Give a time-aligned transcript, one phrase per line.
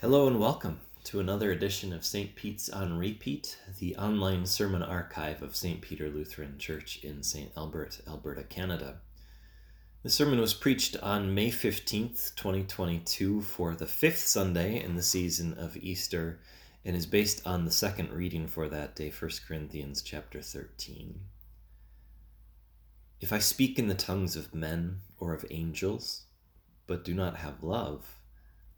[0.00, 2.34] Hello and welcome to another edition of St.
[2.34, 5.82] Pete's on Repeat, the online sermon archive of St.
[5.82, 7.52] Peter Lutheran Church in St.
[7.54, 9.02] Albert, Alberta, Canada.
[10.02, 15.52] The sermon was preached on May 15th, 2022, for the fifth Sunday in the season
[15.58, 16.40] of Easter,
[16.82, 21.20] and is based on the second reading for that day, 1 Corinthians chapter 13.
[23.20, 26.22] If I speak in the tongues of men or of angels,
[26.86, 28.19] but do not have love,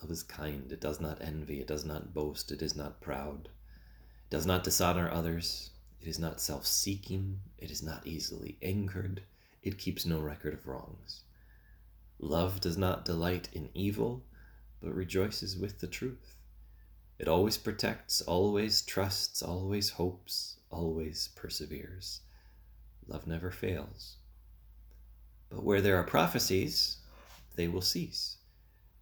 [0.00, 0.70] Love is kind.
[0.70, 1.60] It does not envy.
[1.60, 2.52] It does not boast.
[2.52, 3.48] It is not proud.
[4.26, 5.70] It does not dishonor others.
[6.00, 7.40] It is not self seeking.
[7.58, 9.22] It is not easily angered.
[9.62, 11.22] It keeps no record of wrongs.
[12.20, 14.24] Love does not delight in evil,
[14.80, 16.36] but rejoices with the truth.
[17.18, 22.20] It always protects, always trusts, always hopes, always perseveres.
[23.06, 24.16] Love never fails.
[25.50, 26.98] But where there are prophecies,
[27.56, 28.37] they will cease.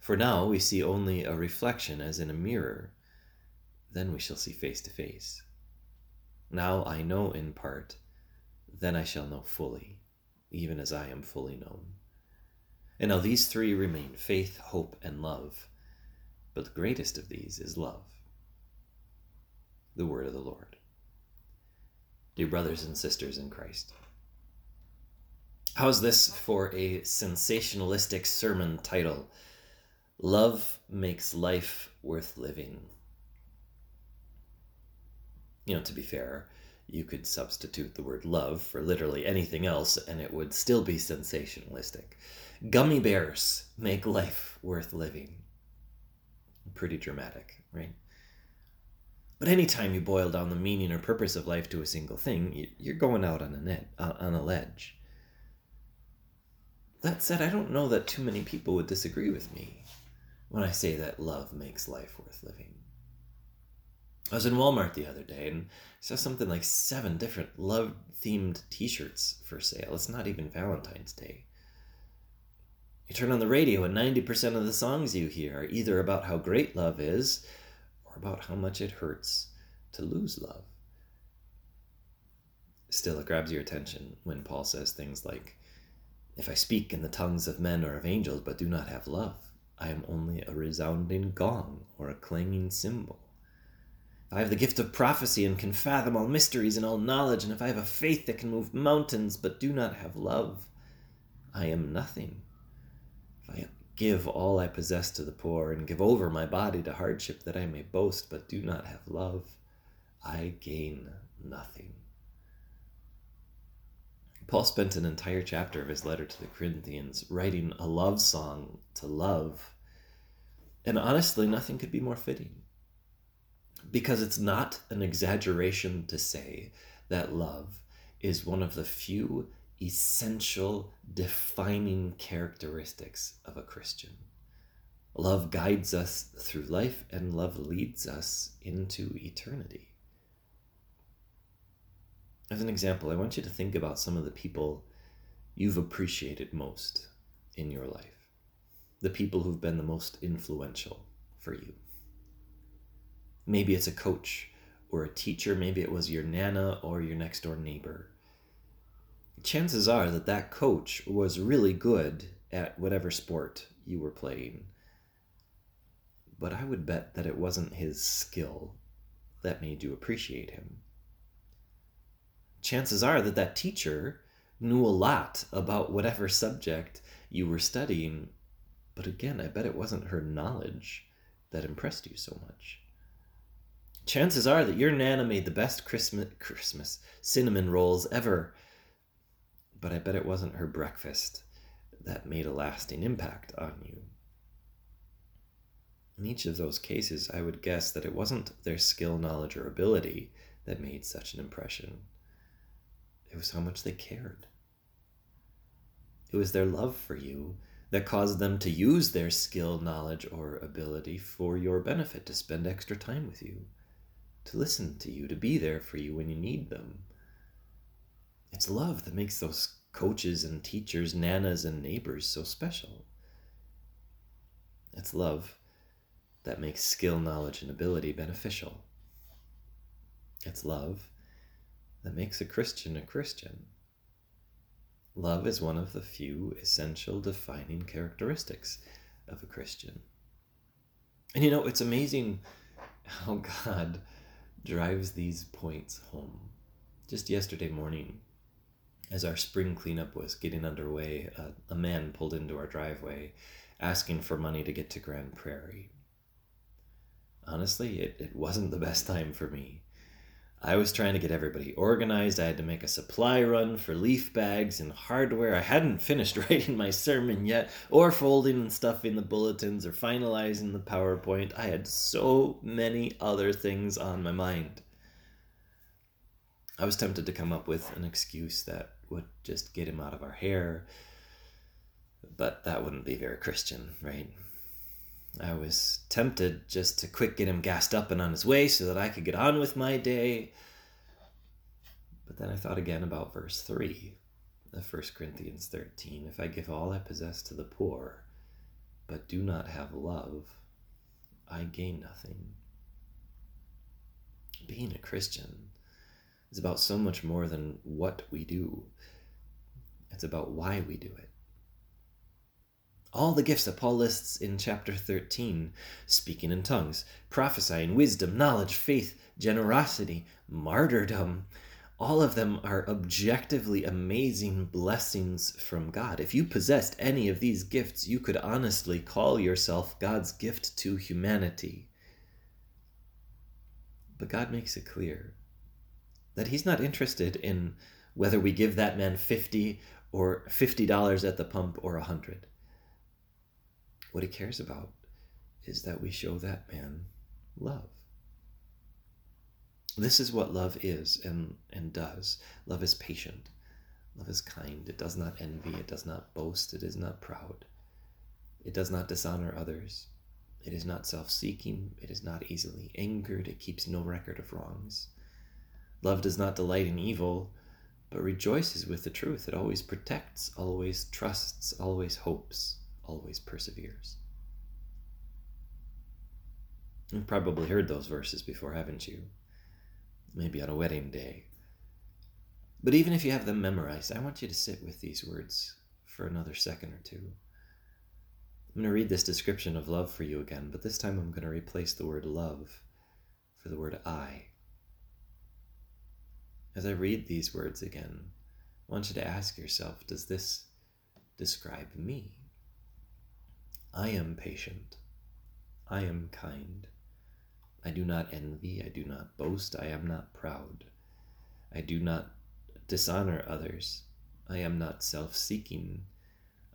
[0.00, 2.94] For now we see only a reflection as in a mirror.
[3.92, 5.42] Then we shall see face to face.
[6.50, 7.96] Now I know in part,
[8.66, 9.98] then I shall know fully,
[10.50, 11.84] even as I am fully known.
[12.98, 15.68] And now these three remain faith, hope, and love.
[16.54, 18.04] But the greatest of these is love.
[19.96, 20.76] The word of the Lord.
[22.36, 23.92] Dear brothers and sisters in Christ,
[25.74, 29.28] how's this for a sensationalistic sermon title?
[30.22, 32.78] Love makes life worth living.
[35.64, 36.46] You know, to be fair,
[36.86, 40.96] you could substitute the word love for literally anything else and it would still be
[40.96, 42.16] sensationalistic.
[42.68, 45.36] Gummy bears make life worth living.
[46.74, 47.94] Pretty dramatic, right?
[49.38, 52.66] But anytime you boil down the meaning or purpose of life to a single thing,
[52.76, 54.96] you're going out on a net, uh, on a ledge.
[57.00, 59.82] That said, I don't know that too many people would disagree with me
[60.50, 62.74] when I say that love makes life worth living.
[64.30, 65.68] I was in Walmart the other day and
[66.00, 69.94] saw something like seven different love themed t shirts for sale.
[69.94, 71.44] It's not even Valentine's Day.
[73.08, 76.24] You turn on the radio, and 90% of the songs you hear are either about
[76.24, 77.44] how great love is
[78.04, 79.48] or about how much it hurts
[79.92, 80.62] to lose love.
[82.88, 85.56] Still, it grabs your attention when Paul says things like,
[86.36, 89.08] If I speak in the tongues of men or of angels but do not have
[89.08, 89.49] love,
[89.80, 93.18] I am only a resounding gong or a clanging cymbal.
[94.26, 97.44] If I have the gift of prophecy and can fathom all mysteries and all knowledge,
[97.44, 100.66] and if I have a faith that can move mountains but do not have love,
[101.54, 102.42] I am nothing.
[103.42, 106.92] If I give all I possess to the poor and give over my body to
[106.92, 109.56] hardship that I may boast but do not have love,
[110.24, 111.10] I gain
[111.42, 111.94] nothing.
[114.46, 118.78] Paul spent an entire chapter of his letter to the Corinthians writing a love song
[118.94, 119.74] to love.
[120.84, 122.62] And honestly, nothing could be more fitting.
[123.90, 126.72] Because it's not an exaggeration to say
[127.08, 127.78] that love
[128.20, 129.48] is one of the few
[129.80, 134.16] essential defining characteristics of a Christian.
[135.14, 139.89] Love guides us through life, and love leads us into eternity
[142.50, 144.84] as an example, I want you to think about some of the people
[145.54, 147.06] you've appreciated most
[147.56, 148.26] in your life,
[149.00, 151.06] the people who've been the most influential
[151.38, 151.74] for you.
[153.46, 154.50] Maybe it's a coach
[154.90, 158.08] or a teacher, maybe it was your nana or your next door neighbor.
[159.44, 164.64] Chances are that that coach was really good at whatever sport you were playing.
[166.40, 168.74] But I would bet that it wasn't his skill
[169.42, 170.78] that made you appreciate him
[172.62, 174.20] chances are that that teacher
[174.60, 178.28] knew a lot about whatever subject you were studying.
[178.94, 181.06] But again, I bet it wasn't her knowledge
[181.50, 182.80] that impressed you so much.
[184.06, 188.54] chances are that your Nana made the best Christmas, Christmas cinnamon rolls ever.
[189.80, 191.44] But I bet it wasn't her breakfast
[192.04, 194.02] that made a lasting impact on you.
[196.18, 199.66] In each of those cases, I would guess that it wasn't their skill, knowledge, or
[199.66, 200.30] ability
[200.66, 202.00] that made such an impression.
[203.30, 204.46] It was how much they cared.
[206.32, 207.56] It was their love for you
[207.90, 212.66] that caused them to use their skill, knowledge, or ability for your benefit, to spend
[212.66, 213.66] extra time with you,
[214.44, 217.00] to listen to you, to be there for you when you need them.
[218.52, 223.04] It's love that makes those coaches and teachers, nanas and neighbors so special.
[224.96, 225.56] It's love
[226.44, 228.80] that makes skill, knowledge, and ability beneficial.
[230.44, 231.08] It's love
[232.02, 233.64] that makes a Christian a Christian.
[235.14, 238.78] Love is one of the few essential defining characteristics
[239.28, 240.00] of a Christian.
[241.34, 242.40] And you know, it's amazing
[243.04, 244.00] how God
[244.64, 246.50] drives these points home.
[247.08, 248.20] Just yesterday morning,
[249.10, 251.28] as our spring cleanup was getting underway,
[251.68, 253.32] a man pulled into our driveway
[253.80, 255.90] asking for money to get to Grande Prairie
[257.50, 259.82] honestly, it, it wasn't the best time for me.
[260.62, 262.38] I was trying to get everybody organized.
[262.38, 265.54] I had to make a supply run for leaf bags and hardware.
[265.54, 270.72] I hadn't finished writing my sermon yet, or folding and stuffing the bulletins, or finalizing
[270.72, 271.58] the PowerPoint.
[271.58, 274.82] I had so many other things on my mind.
[276.78, 280.14] I was tempted to come up with an excuse that would just get him out
[280.14, 280.86] of our hair,
[282.36, 284.30] but that wouldn't be very Christian, right?
[285.38, 288.86] I was tempted just to quick get him gassed up and on his way so
[288.86, 290.52] that I could get on with my day.
[292.26, 294.14] But then I thought again about verse 3
[294.72, 296.26] of 1 Corinthians 13.
[296.26, 298.22] If I give all I possess to the poor,
[299.06, 300.44] but do not have love,
[301.48, 302.52] I gain nothing.
[304.66, 305.70] Being a Christian
[306.52, 308.84] is about so much more than what we do,
[310.10, 311.29] it's about why we do it
[313.12, 315.72] all the gifts that Paul lists in chapter 13
[316.06, 321.46] speaking in tongues, prophesying, wisdom, knowledge, faith, generosity, martyrdom
[322.00, 326.18] all of them are objectively amazing blessings from God.
[326.18, 330.96] If you possessed any of these gifts, you could honestly call yourself God's gift to
[330.96, 331.90] humanity.
[334.16, 335.34] But God makes it clear
[336.36, 337.74] that He's not interested in
[338.14, 339.80] whether we give that man 50
[340.10, 342.46] or $50 at the pump or a 100
[344.12, 344.90] what he cares about
[345.64, 347.04] is that we show that man
[347.58, 347.88] love.
[349.96, 352.38] This is what love is and, and does.
[352.66, 353.50] Love is patient.
[354.16, 354.88] Love is kind.
[354.88, 355.70] It does not envy.
[355.70, 356.74] It does not boast.
[356.74, 357.64] It is not proud.
[358.64, 360.06] It does not dishonor others.
[360.62, 361.94] It is not self seeking.
[361.98, 363.48] It is not easily angered.
[363.48, 365.08] It keeps no record of wrongs.
[366.02, 367.52] Love does not delight in evil,
[368.10, 369.48] but rejoices with the truth.
[369.48, 372.79] It always protects, always trusts, always hopes
[373.10, 374.16] always perseveres.
[377.12, 379.22] You've probably heard those verses before, haven't you?
[380.34, 381.44] Maybe on a wedding day.
[382.82, 385.74] But even if you have them memorized, I want you to sit with these words
[386.06, 387.20] for another second or two.
[388.74, 391.32] I'm going to read this description of love for you again, but this time I'm
[391.32, 392.80] going to replace the word love
[393.58, 394.44] for the word I.
[396.76, 398.30] As I read these words again,
[398.88, 400.66] I want you to ask yourself Does this
[401.36, 402.36] describe me?
[403.92, 404.96] I am patient.
[405.88, 406.86] I am kind.
[407.84, 408.82] I do not envy.
[408.84, 409.74] I do not boast.
[409.76, 410.84] I am not proud.
[411.74, 412.30] I do not
[412.86, 414.02] dishonor others.
[414.48, 416.04] I am not self seeking.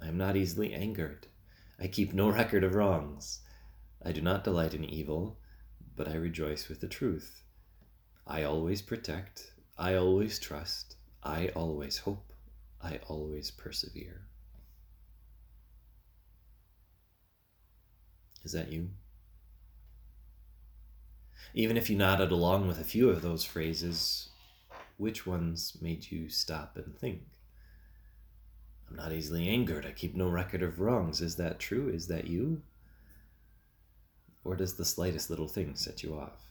[0.02, 1.28] I am not easily angered.
[1.80, 3.40] I keep no record of wrongs.
[4.04, 5.38] I do not delight in evil,
[5.96, 7.44] but I rejoice with the truth.
[8.28, 9.54] I always protect.
[9.78, 10.96] I always trust.
[11.24, 12.34] I always hope.
[12.82, 14.28] I always persevere.
[18.46, 18.90] Is that you?
[21.56, 24.30] Even if you nodded along with a few of those phrases,
[24.98, 27.22] which ones made you stop and think?
[28.88, 29.86] I'm not easily angered.
[29.86, 31.22] I keep no record of wrongs.
[31.22, 31.90] Is that true?
[31.90, 32.62] Is that you?
[34.44, 36.46] Or does the slightest little thing set you off?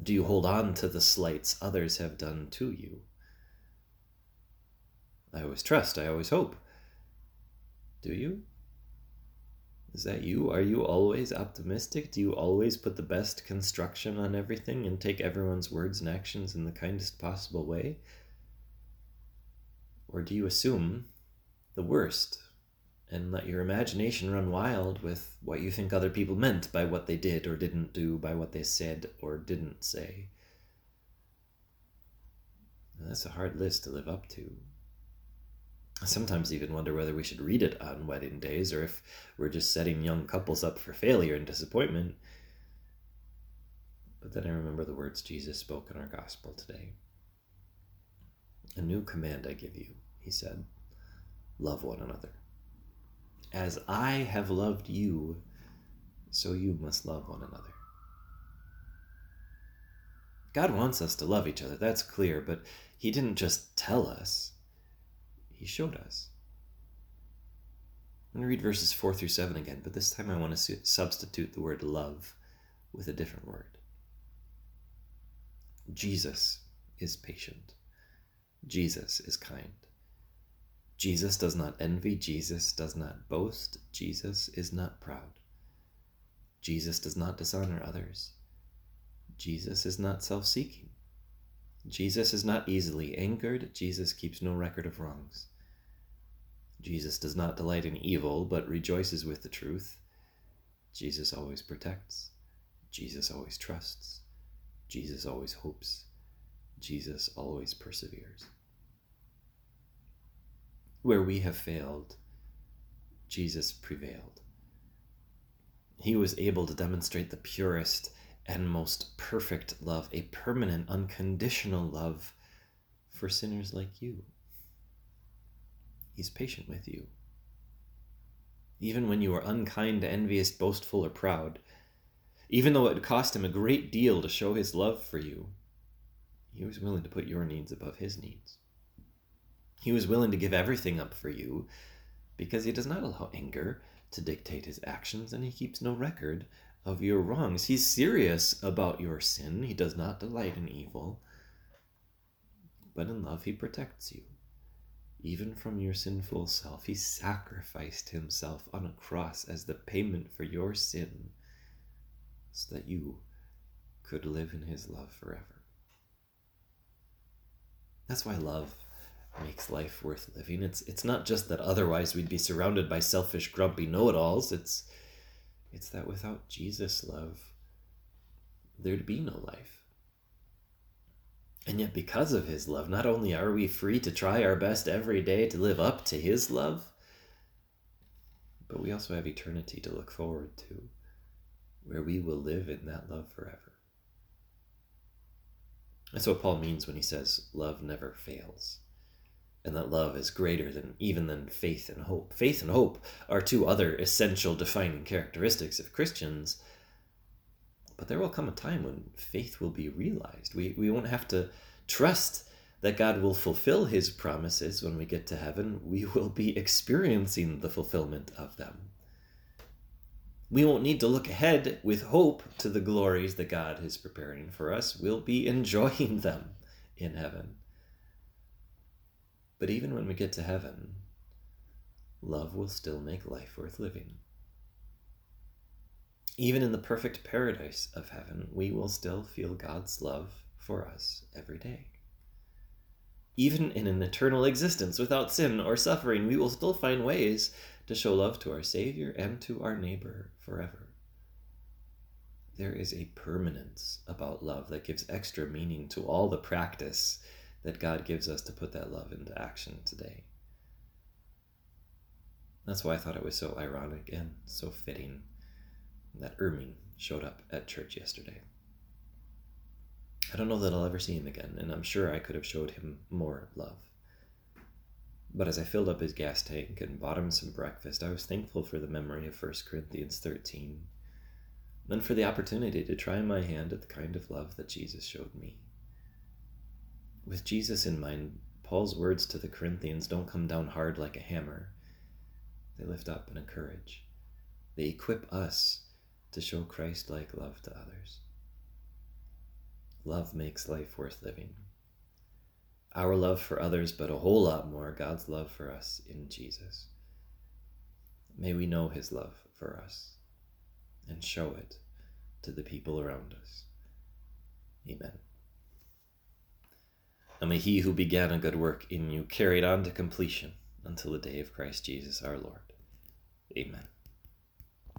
[0.00, 3.00] Do you hold on to the slights others have done to you?
[5.34, 6.54] I always trust, I always hope.
[8.02, 8.42] Do you?
[9.96, 10.50] Is that you?
[10.50, 12.12] Are you always optimistic?
[12.12, 16.54] Do you always put the best construction on everything and take everyone's words and actions
[16.54, 17.96] in the kindest possible way?
[20.06, 21.06] Or do you assume
[21.76, 22.42] the worst
[23.10, 27.06] and let your imagination run wild with what you think other people meant by what
[27.06, 30.28] they did or didn't do, by what they said or didn't say.
[33.00, 34.56] That's a hard list to live up to.
[36.04, 39.02] Sometimes even wonder whether we should read it on wedding days or if
[39.38, 42.14] we're just setting young couples up for failure and disappointment.
[44.20, 46.92] But then I remember the words Jesus spoke in our gospel today.
[48.76, 50.64] A new command I give you, he said
[51.58, 52.32] love one another.
[53.52, 55.42] As I have loved you,
[56.30, 57.72] so you must love one another.
[60.52, 62.62] God wants us to love each other, that's clear, but
[62.98, 64.52] He didn't just tell us,
[65.56, 66.28] He showed us.
[68.34, 70.76] I'm going to read verses 4 through 7 again, but this time I want to
[70.84, 72.34] substitute the word love
[72.92, 73.78] with a different word.
[75.92, 76.58] Jesus
[76.98, 77.74] is patient.
[78.66, 79.72] Jesus is kind.
[80.96, 85.40] Jesus does not envy, Jesus does not boast, Jesus is not proud.
[86.60, 88.32] Jesus does not dishonor others.
[89.36, 90.88] Jesus is not self seeking.
[91.88, 95.46] Jesus is not easily angered, Jesus keeps no record of wrongs.
[96.80, 99.96] Jesus does not delight in evil, but rejoices with the truth.
[100.94, 102.30] Jesus always protects.
[102.90, 104.20] Jesus always trusts.
[104.88, 106.04] Jesus always hopes.
[106.80, 108.46] Jesus always perseveres.
[111.02, 112.16] Where we have failed,
[113.28, 114.40] Jesus prevailed.
[115.98, 118.10] He was able to demonstrate the purest
[118.48, 122.34] and most perfect love, a permanent, unconditional love
[123.10, 124.22] for sinners like you.
[126.14, 127.06] He's patient with you.
[128.78, 131.58] Even when you are unkind, envious, boastful, or proud,
[132.48, 135.48] even though it cost him a great deal to show his love for you,
[136.52, 138.58] he was willing to put your needs above his needs.
[139.80, 141.66] He was willing to give everything up for you
[142.36, 146.46] because he does not allow anger to dictate his actions and he keeps no record
[146.86, 147.64] of your wrongs.
[147.64, 149.64] He's serious about your sin.
[149.64, 151.20] He does not delight in evil.
[152.94, 154.22] But in love, he protects you.
[155.20, 160.44] Even from your sinful self, he sacrificed himself on a cross as the payment for
[160.44, 161.30] your sin
[162.52, 163.18] so that you
[164.02, 165.62] could live in his love forever.
[168.08, 168.74] That's why love
[169.44, 170.62] makes life worth living.
[170.62, 174.52] It's it's not just that otherwise we'd be surrounded by selfish, grumpy know-it-alls.
[174.52, 174.84] It's
[175.76, 177.52] it's that without Jesus' love,
[178.78, 179.82] there'd be no life.
[181.66, 184.88] And yet, because of his love, not only are we free to try our best
[184.88, 186.84] every day to live up to his love,
[188.68, 190.88] but we also have eternity to look forward to,
[191.84, 193.72] where we will live in that love forever.
[196.12, 198.78] That's what Paul means when he says, Love never fails
[199.66, 202.32] and that love is greater than even than faith and hope.
[202.32, 206.62] Faith and hope are two other essential defining characteristics of Christians.
[207.96, 210.54] But there will come a time when faith will be realized.
[210.54, 211.48] We, we won't have to
[211.88, 212.48] trust
[212.80, 215.80] that God will fulfill his promises when we get to heaven.
[215.82, 218.90] We will be experiencing the fulfillment of them.
[220.48, 224.48] We won't need to look ahead with hope to the glories that God is preparing
[224.50, 224.96] for us.
[224.96, 226.50] We'll be enjoying them
[226.96, 227.56] in heaven.
[229.58, 230.94] But even when we get to heaven,
[232.20, 234.16] love will still make life worth living.
[236.36, 241.24] Even in the perfect paradise of heaven, we will still feel God's love for us
[241.34, 241.86] every day.
[243.38, 247.52] Even in an eternal existence without sin or suffering, we will still find ways
[247.86, 250.88] to show love to our Savior and to our neighbor forever.
[252.58, 257.18] There is a permanence about love that gives extra meaning to all the practice
[257.66, 260.22] that God gives us to put that love into action today.
[262.64, 265.24] That's why I thought it was so ironic and so fitting
[266.14, 268.40] that Ermine showed up at church yesterday.
[270.32, 272.46] I don't know that I'll ever see him again, and I'm sure I could have
[272.46, 273.78] showed him more love.
[275.34, 278.26] But as I filled up his gas tank and bought him some breakfast, I was
[278.26, 280.82] thankful for the memory of 1 Corinthians 13,
[281.88, 285.04] and for the opportunity to try my hand at the kind of love that Jesus
[285.04, 285.56] showed me.
[287.26, 291.20] With Jesus in mind, Paul's words to the Corinthians don't come down hard like a
[291.20, 291.70] hammer.
[292.78, 294.04] They lift up and encourage.
[294.76, 295.80] They equip us
[296.32, 298.20] to show Christ like love to others.
[300.04, 301.54] Love makes life worth living.
[302.94, 306.86] Our love for others, but a whole lot more, God's love for us in Jesus.
[308.38, 310.12] May we know his love for us
[311.08, 311.76] and show it
[312.42, 313.64] to the people around us.
[314.88, 315.25] Amen
[317.40, 320.52] and may he who began a good work in you carry it on to completion
[320.84, 322.60] until the day of Christ Jesus our Lord.
[323.56, 323.88] Amen.